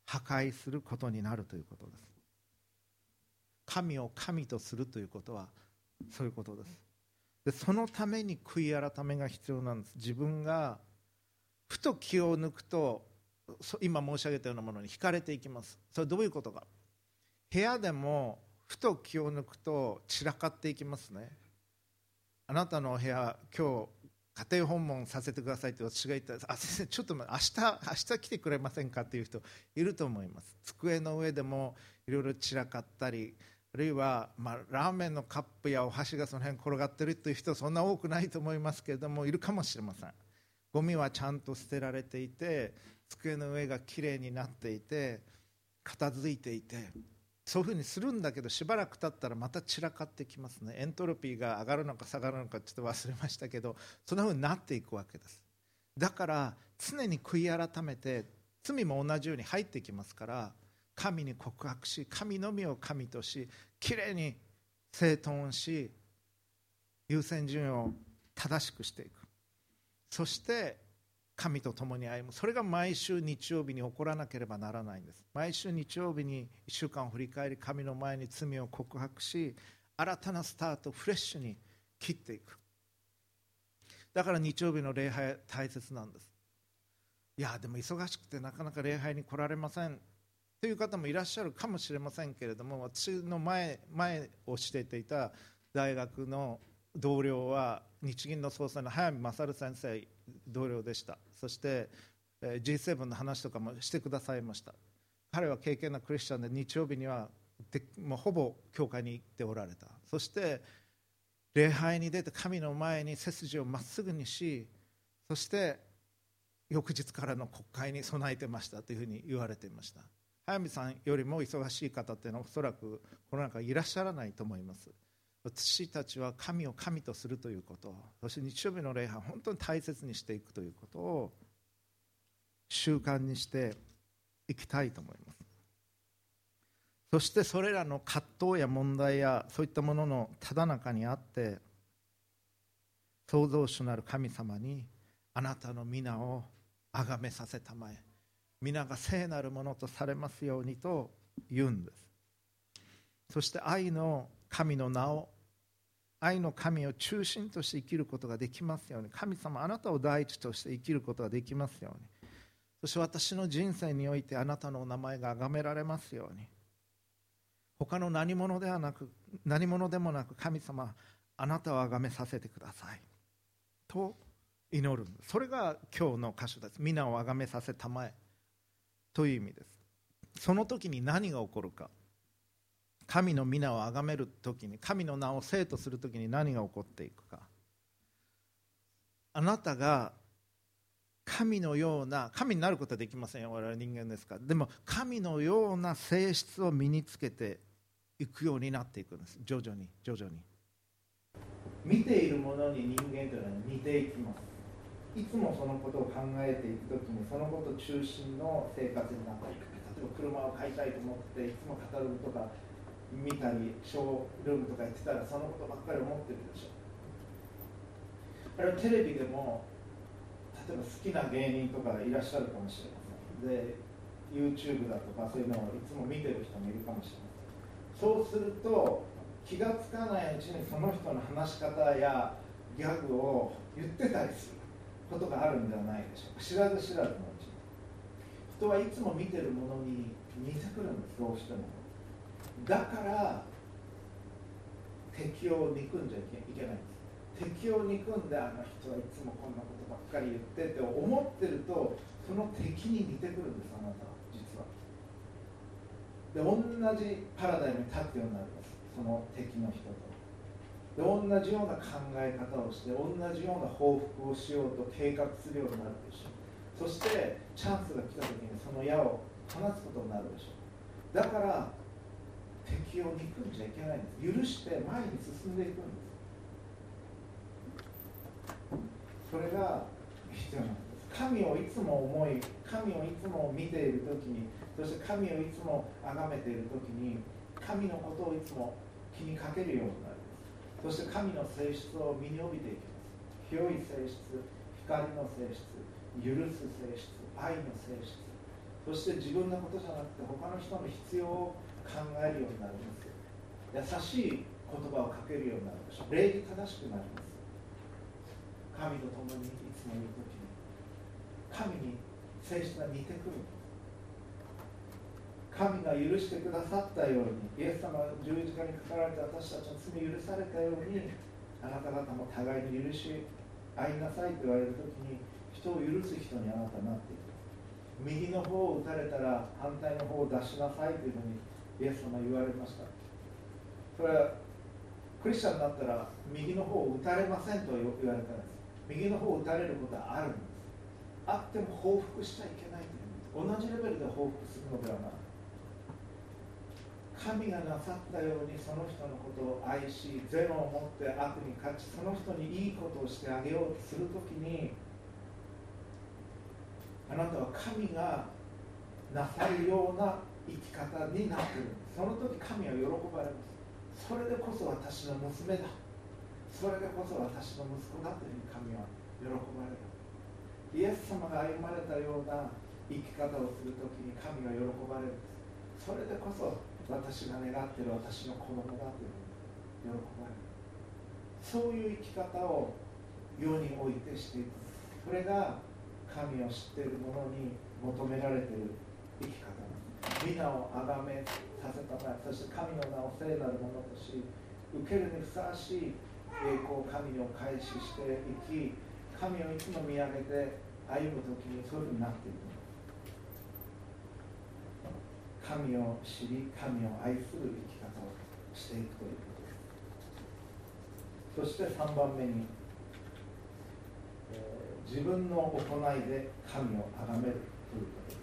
[0.06, 1.98] 破壊することになるということです。
[3.66, 5.48] 神を神とするということは
[6.10, 6.80] そういうことです。
[7.44, 9.94] でそのために悔い改めが必要なんです。
[9.96, 10.78] 自分が
[11.68, 13.06] ふと気を抜くと
[13.80, 15.78] 今申し上げたようなものに惹かれていきます。
[15.92, 16.66] それどういうことか。
[17.52, 21.30] 部屋でもふと気を抜くと散らかっていきますね。
[22.50, 23.86] あなたのお部屋今
[24.34, 26.32] 日家庭訪問させてくださいって私が言った。
[26.32, 29.40] らあ先生ちょっと明日明日来てくれませんかっていう人
[29.76, 30.56] いると思います。
[30.64, 31.76] 机の上でも
[32.08, 33.36] いろいろ散らかったり
[33.72, 40.08] あるいは、まあ、ラーメンのカップやお箸がその辺転がってるという人そんな多くないと思いますけれどもいるかもしれません。
[40.72, 42.74] ゴミはちゃんと捨てられていて
[43.08, 45.20] 机の上がきれいになっていて
[45.84, 46.88] 片付いていて
[47.50, 50.72] そういうふうにするんだけどしばらく経ったらまた散らかってきますね。
[50.78, 53.74] エントロピーが上がるのか下がるのかちょっと忘れましたけど
[54.06, 55.42] そんなふうになっていくわけです。
[55.98, 58.24] だから常に悔い改めて
[58.62, 60.52] 罪も同じように入ってきますから
[60.94, 63.48] 神に告白し神のみを神とし
[63.80, 64.36] きれいに
[64.92, 65.90] 整頓し
[67.08, 67.92] 優先順位を
[68.36, 69.26] 正しくしていく。
[70.08, 70.76] そして
[71.40, 72.32] 神と共に歩む。
[72.34, 75.24] それが毎週日曜日に起こらなければならないんです。
[75.32, 79.56] 毎週日曜日に1週間を振り返り神の前に罪を告白し
[79.96, 81.56] 新たなスタートフレッシュに
[81.98, 82.58] 切っていく。
[84.12, 86.30] だから日曜日の礼拝大切なんです。
[87.38, 89.98] いやでも忙しくてなかなか礼拝に来られません。
[90.60, 95.32] という方もいらっしゃるかもしれませんけれども私の前前をしていた
[95.72, 96.60] 大学の
[96.94, 100.06] 同僚は日銀の総裁の早見勝先生
[100.46, 101.16] 同僚でした。
[101.40, 101.88] そして
[102.42, 104.74] G7 の話とかもしてくださいました。
[105.32, 107.28] 彼は敬虔なクリスチャンで日曜日には
[107.98, 109.86] もうほぼ教会に行っておられた。
[110.10, 110.60] そして
[111.54, 114.68] 礼拝に出て神の前に背筋をまっすぐにし
[115.28, 115.78] そして
[116.68, 118.82] 翌日からの国会に備えてました。
[118.82, 120.00] というふうに言われていました。
[120.46, 123.00] 早見さんよりも忙しい方っていうのはおそらく
[123.30, 124.90] この中いらっしゃらないと思います。
[125.42, 131.32] 私たちは神を神とするということそして日曜日の礼拝本当に大切にしていくということを
[132.68, 133.76] 習慣にして
[134.48, 135.40] いきたいと思います。
[137.12, 141.58] そしてそれらの葛藤や問題やそういったもののただ中にあって
[143.28, 144.84] 創造主なる神様に
[145.34, 146.44] あなたの皆を
[146.92, 147.96] 崇めさせたまえ
[148.60, 151.10] 皆が聖なるものとされますようにと
[151.50, 152.06] 言うんです。
[153.32, 155.28] そして愛の神の名を
[156.20, 162.30] 愛の神を中心として生きることができますように神様あなたを第一として生きることができますように。
[162.82, 166.46] そして私の人生においてあなたのお名前が崇められますように。
[167.78, 169.10] 他の何者ではなく
[169.46, 170.94] 何者でもなく神様
[171.38, 173.00] あなたを崇めさせてください。
[173.88, 174.14] と
[174.70, 176.76] 祈るそれが今日の箇所です。
[176.78, 178.14] 皆を崇めさせたまえ。
[179.14, 179.80] という意味です。
[180.38, 181.90] その時に何が起こるか。
[183.10, 187.40] 神の皆を崇める時に神の名を生とする時に何が起こっていくか。
[189.32, 190.12] あなたが
[191.24, 194.40] 神のような神になることはできませんよ我々人間ですから。
[194.40, 197.58] でも神のような性質を身につけて
[198.20, 199.40] いくようになっていくんです。
[199.44, 200.38] 徐々に徐々に。
[201.84, 205.18] 見ているものに人間というのは似ていきます。
[205.18, 209.66] いつもそのことを考えていくときにそのこと中心の生活になっていく
[209.98, 212.46] 例えば車を買いたいと思っていつもカタログとか
[213.12, 216.70] 見たりショールームとか行ってたらそのことばっかり思ってるでしょ。
[218.58, 219.64] あれはテレビでも
[220.68, 223.00] 例えば好きな芸人とかいらっしゃるかもしれま
[223.42, 223.48] せん。
[223.48, 223.74] で
[224.30, 227.26] YouTube だとかそういうのをいつも見てる人もいるかもしれま
[227.98, 228.08] せん。
[228.14, 229.02] そうすると
[229.44, 232.36] 気が付かないうちにその人の話し方や
[232.78, 234.60] ギャグを言ってたりする
[235.10, 236.44] ことがあるんではないでしょうか。
[236.44, 237.58] 知らず知らずのうちに。
[238.56, 241.79] 人はいつも見てるものに似てくるんですどうしても。
[242.66, 243.42] だから
[245.16, 246.22] 敵を憎んじゃい
[246.54, 246.74] けない。
[246.74, 246.90] んです
[247.40, 251.96] 敵を憎んであの人はいつもこんなことばっかり言ってって思ってると
[252.28, 254.68] その敵に似てくるんですあなたは実は。
[256.36, 256.60] で同
[256.94, 260.10] じパラダイムに立つようになりますその敵の人と。
[260.96, 266.40] で同じような考え方をして同じような報復をしようと計画するようになるでしょう。
[266.76, 271.16] そしてチャンスが来た時にその矢を放つことになるでしょう。
[271.16, 271.79] だから
[272.70, 276.10] 敵を憎んじゃいけないんです許して前に進んでいくんです
[279.30, 279.86] それが
[280.30, 284.46] 必要なんです神をいつも思い神をいつも見ている時に
[284.78, 287.18] そして神をいつも崇めている時に
[287.58, 288.74] 神のことをいつも
[289.14, 290.16] 気にかけるようになる
[290.82, 293.10] そして神の性質を身に帯びていきます
[293.50, 294.16] 広い性質
[294.86, 295.68] 光の性質
[296.18, 298.30] 許す性質愛の性質
[298.82, 301.54] そして自分のことじゃなくて他の人の必要を
[301.90, 303.10] 考えるようになります
[303.74, 305.78] 優しい言葉をかけるようになる。
[305.90, 307.30] でしょう礼儀正しくなります
[308.78, 310.46] 神と共にいつもいる時に
[311.50, 311.98] 神に
[312.40, 313.42] 性質が似てくる
[315.50, 321.12] 神が許してくださったようにイエス様が十字架にかかられて私たちの罪許されたように
[321.60, 323.28] あなた方も互いに許し
[323.76, 325.20] 合いなさいと言われる時に
[325.52, 327.30] 人を許す人にあなたなっていく
[328.00, 331.36] 右の方を打たれたら反対の方を出しなさいというふうに
[331.80, 332.84] イエス様言われました。
[333.96, 334.32] それは
[335.22, 338.50] クリスチャンになったら右の方を打たれませんと言われたんです。
[338.88, 340.40] 右の方を打たれることはあるんです。
[341.26, 343.48] あっても報復しちゃいけないという。
[343.48, 345.10] 同じレベルで報復するのではない。
[347.20, 354.72] 神がなさったようにその人のことを愛しゼロを持って悪に勝ちその人にいいことをしてあげようとするときに
[357.10, 358.24] あなたは神が
[359.12, 360.16] なさるような
[360.50, 361.76] 生き方になっている。
[361.94, 363.38] その時神は喜ばれま
[363.94, 364.08] す。
[364.08, 365.70] それでこそ私の娘だ。
[366.50, 368.84] それでこそ私の息子だというふうに神は
[369.22, 369.80] 喜ばれる。
[370.74, 372.50] イエス様が歩まれたような
[372.90, 375.14] 生き方をするときに神は喜ばれる。
[375.78, 376.58] それでこそ
[376.90, 379.14] 私が願っている私の子供だという
[379.86, 380.50] ふうに喜ばれる。
[381.38, 382.74] そういう生き方を
[383.38, 384.52] 世においてしていく
[385.06, 385.56] それが
[386.12, 388.74] 神を知っている者に求められている
[389.20, 389.69] 生き方。
[390.24, 391.24] 皆をあがめ
[391.60, 394.22] させたまえそして神の名を聖なるものとし
[394.72, 395.94] 受けるにふさわしい
[396.40, 398.72] 栄光を神を開始していき
[399.18, 400.56] 神をいつも見上げて
[400.88, 402.50] 歩む時にそういうふうになっていく
[405.50, 408.14] 神を知り神を愛する生き方を
[408.54, 409.34] していくというこ
[411.34, 411.58] とです。
[411.58, 412.46] そして3番目に、
[414.32, 414.38] え、
[414.88, 418.19] 自分の行いで神を崇めるということです。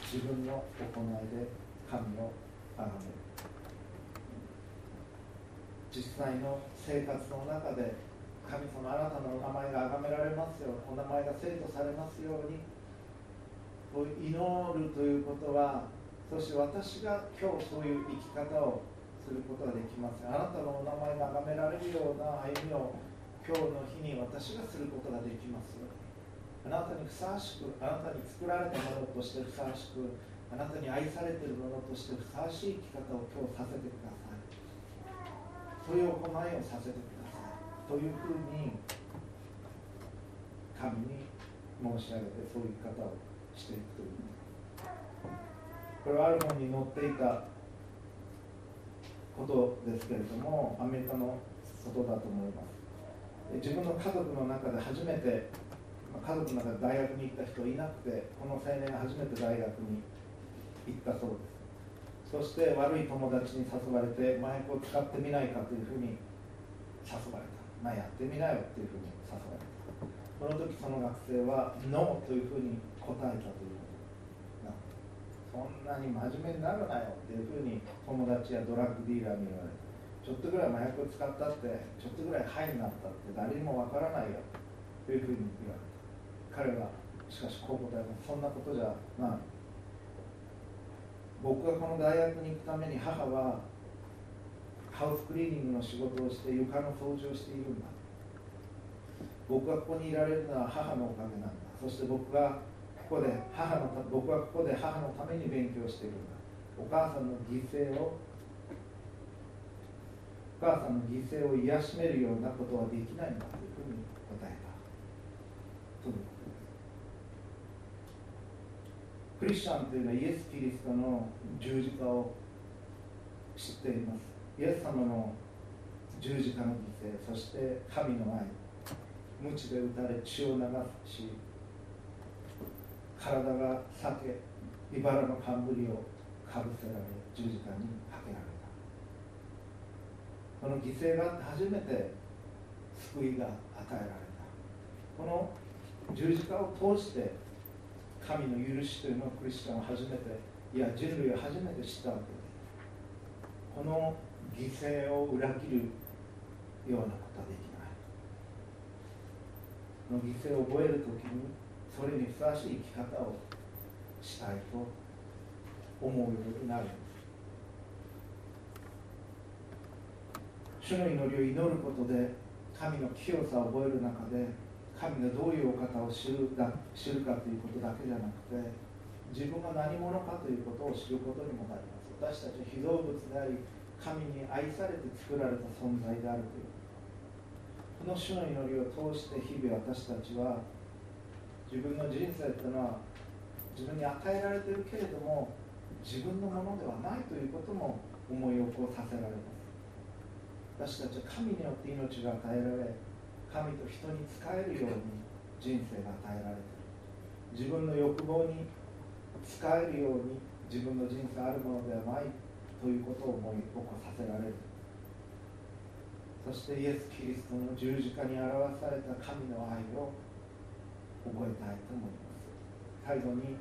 [0.00, 1.48] 自分の行いで
[1.90, 2.32] 神を
[2.76, 3.26] 崇める
[5.92, 7.94] 実際の生活の中で
[8.48, 12.60] 神様あなたのお名前が崇められますよお名前が生徒されますように
[13.96, 15.88] 祈るということは
[16.30, 18.82] そして私が今日そういう生き方を
[19.26, 22.94] することができますあなたのお名前が崇められるような歩みを
[23.46, 25.86] 今日の日に私がすることができますよ
[26.66, 30.18] あなたにふさわしくあなたに作られたものとしてふさわしく
[30.50, 34.42] あなたに愛されているものとしてふさわしい生き方を今日させてください。
[35.86, 37.86] そういう行いをさせてください。
[37.86, 38.74] というふうに
[40.74, 41.30] 神に
[41.78, 43.14] 申し上げてそういう生き方を
[43.54, 44.26] していくという。
[46.02, 47.46] これはある本に載っていた
[49.38, 51.38] ことですけれどもアメリカの
[51.86, 52.74] ことだと思います。
[53.62, 55.50] 自分の家族の中で初めて
[56.22, 60.02] 家族の中で大学に行った人いなくてこの青年が初めて大学に
[60.86, 61.56] 行ったそうです。
[62.30, 66.18] そして悪い友達に誘われて麻薬を使ってみないかというふうに
[67.06, 67.58] 誘われた。
[67.82, 69.66] まあやってみなよというふうに誘われた。
[70.36, 73.76] その時その学生はノーというふうに答えたという
[75.56, 79.80] そんなに真面目になるなよっていうふうに友達やドラッグディーラーに言われた。
[80.20, 84.44] ちょっとぐらい麻薬を使ったってちょっとぐらいハイになったって誰にもわからないよ
[85.08, 85.95] というふうに言われた。
[86.56, 86.88] 彼は
[87.28, 88.84] しかしこう答えたそんなことじゃ
[89.20, 89.38] ない
[91.42, 93.60] 僕がこの大学に行くために母は
[94.90, 97.86] ハウスクリーニングの仕事をして床の掃除をしているんだ
[99.46, 101.48] 僕がここにいられるのは母のおかげなんだ
[101.78, 102.58] そして僕が
[103.08, 106.32] ここで母の僕はここで母のために勉強しているんだ
[106.80, 108.16] お母さんの犠牲を
[110.60, 114.00] お母さんの犠牲を癒しめるようなことはできないんだというふうに
[114.40, 114.72] 答えた
[116.02, 116.36] ということです
[119.38, 121.28] クリスチャンというのはイエス・キリストの
[121.60, 122.32] 十字架を
[123.56, 124.36] 知っています。
[124.58, 125.32] イエス様の
[126.20, 128.46] 十字架の犠牲そして神の愛
[129.42, 130.62] 無知で打たれ血を流
[131.04, 131.28] すし
[133.20, 136.02] 体が裂け茨の冠を
[136.50, 138.72] かぶせられ十字架にかけられた
[140.62, 142.12] この犠牲があって初めて
[143.12, 143.50] 救いが与
[143.90, 144.16] えられた。
[145.18, 145.50] この
[146.14, 147.45] 十字架を通して
[148.26, 150.40] 神の許しというのをクリスチャンは初めて
[150.74, 150.78] い。
[150.80, 152.46] や人類は初めて知ったわけで
[153.74, 154.16] この
[154.58, 155.82] 犠牲を裏切るよ
[156.88, 157.88] うなことはできない。
[160.08, 161.54] この犠牲を覚えるときに
[161.94, 163.36] それにふさわしい生き方を
[164.20, 164.86] したいと
[166.00, 166.86] 思うようになる。
[170.80, 172.30] 主の祈りを祈ることで
[172.78, 174.46] 神の清さを覚える中で
[174.96, 178.72] 神がどういうお方を知るだ知るかということだけじゃなくて
[179.28, 182.08] 自分が何者かということを知ることにもなります。
[182.16, 183.60] 私たちは被造物であり
[184.00, 186.72] 神に愛されて作られた存在であるという。
[188.00, 190.60] この主の祈りを通して日々私たちは
[191.70, 193.00] 自分の人生というのは
[193.76, 195.52] 自分に与えられているけれども
[196.04, 197.98] 自分のものではないということも
[198.30, 199.56] 思い起こさせられます。
[200.78, 202.94] 私たちは神によって命が与えられ
[203.56, 205.16] 神と人に仕えるように
[205.56, 207.64] 人生が与えられている。
[207.64, 208.68] 自分の欲望に
[209.40, 210.36] 仕えるように
[210.68, 212.28] 自分の人生あるものではない
[212.84, 214.60] ということを思い起こさせられる。
[216.44, 220.12] そしてイエス・キリストの十字架に表された神の愛を
[221.24, 222.44] 覚えたいと思います。
[223.08, 223.56] 最後に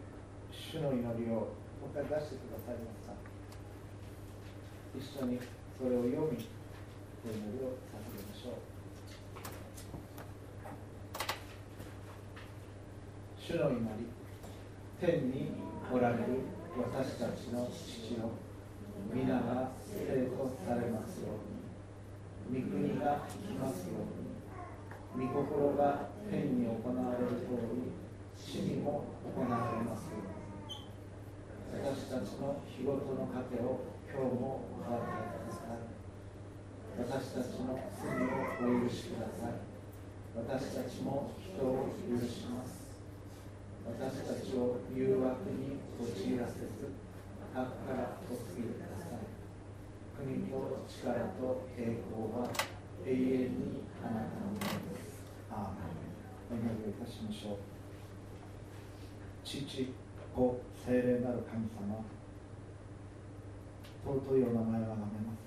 [0.52, 3.16] 主の祈りをもう一回出してくださいますか？
[4.92, 5.40] 一緒に
[5.80, 6.44] それを読み
[7.24, 8.75] お祈りを捧げましょう。
[13.46, 14.10] 主の祈り
[15.00, 15.54] 天に
[15.94, 16.42] おられる
[16.82, 18.34] 私たちの父よ
[19.14, 21.38] 皆が聖とされますよ
[22.50, 22.66] うに。
[22.66, 25.30] 御国が来ますように。
[25.30, 27.94] 御心が天に行われる通り
[28.36, 31.86] 死にも行われますように。
[31.86, 35.86] 私たちの日ごとの糧を今日もお与えください。
[36.98, 39.62] 私たちの罪をお許しください。
[40.36, 42.85] 私たちも人を許します。
[43.86, 46.90] 私たちを誘惑に陥らせず
[47.54, 49.22] 悪からお救いください。
[50.18, 52.50] 国と力と栄光は
[53.06, 55.22] 永遠にあなたのものです。
[55.52, 56.18] アーメン。
[56.52, 57.58] お祈りいたしましょう。
[59.44, 59.94] 父
[60.34, 62.04] 子聖霊なる神様
[64.04, 65.46] 尊いお名前をあがめます。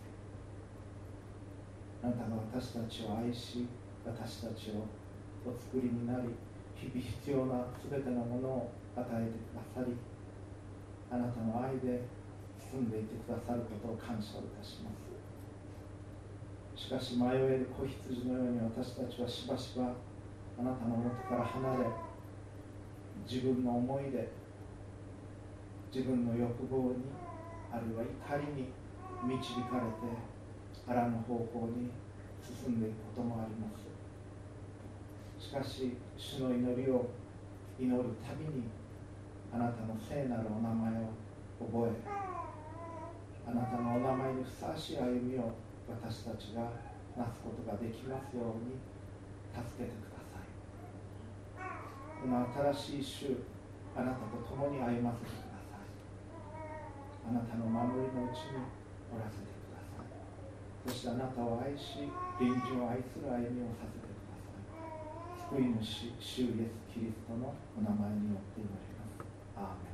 [2.03, 3.67] あなたが私たちを愛し
[4.07, 4.87] 私たちを
[5.45, 6.29] お作りになり
[6.79, 9.99] 日々必要な全てのものを与えてくださり
[11.11, 12.07] あなたの愛で
[12.59, 15.09] 住んでいてくださることを感謝をいたします。
[16.79, 19.91] しかし迷える子羊のように私たちはしばしば
[20.61, 21.91] あなたのもとから離れ
[23.27, 24.31] 自分の思いで
[25.93, 27.11] 自分の欲望に
[27.73, 28.69] あるいは怒りに
[29.27, 30.15] 導かれて
[30.87, 31.91] あらぬ方向に
[32.41, 33.88] 進んでいくこともあります。
[35.49, 37.09] しかし主の祈りを
[37.81, 38.69] 祈るたびに
[39.49, 41.09] あなたの聖なるお名前を
[41.57, 42.05] 覚え
[43.49, 45.57] あなたのお名前にふさわしい歩みを
[45.89, 46.69] 私たちが
[47.17, 48.77] なすことができますように
[49.57, 50.53] 助けてください。
[52.21, 52.45] この
[52.77, 53.41] 新しい週
[53.97, 55.89] あなたと共に歩ませてください。
[57.25, 58.61] あなたの守りのうちに
[59.09, 60.13] おらせてください。
[60.85, 62.05] そしてあなたを愛し
[62.37, 63.97] 隣人を愛する歩みをさせ
[65.49, 69.25] てください救い主主イエスキリストのお名前によって祈ります。
[69.57, 69.88] アーメン。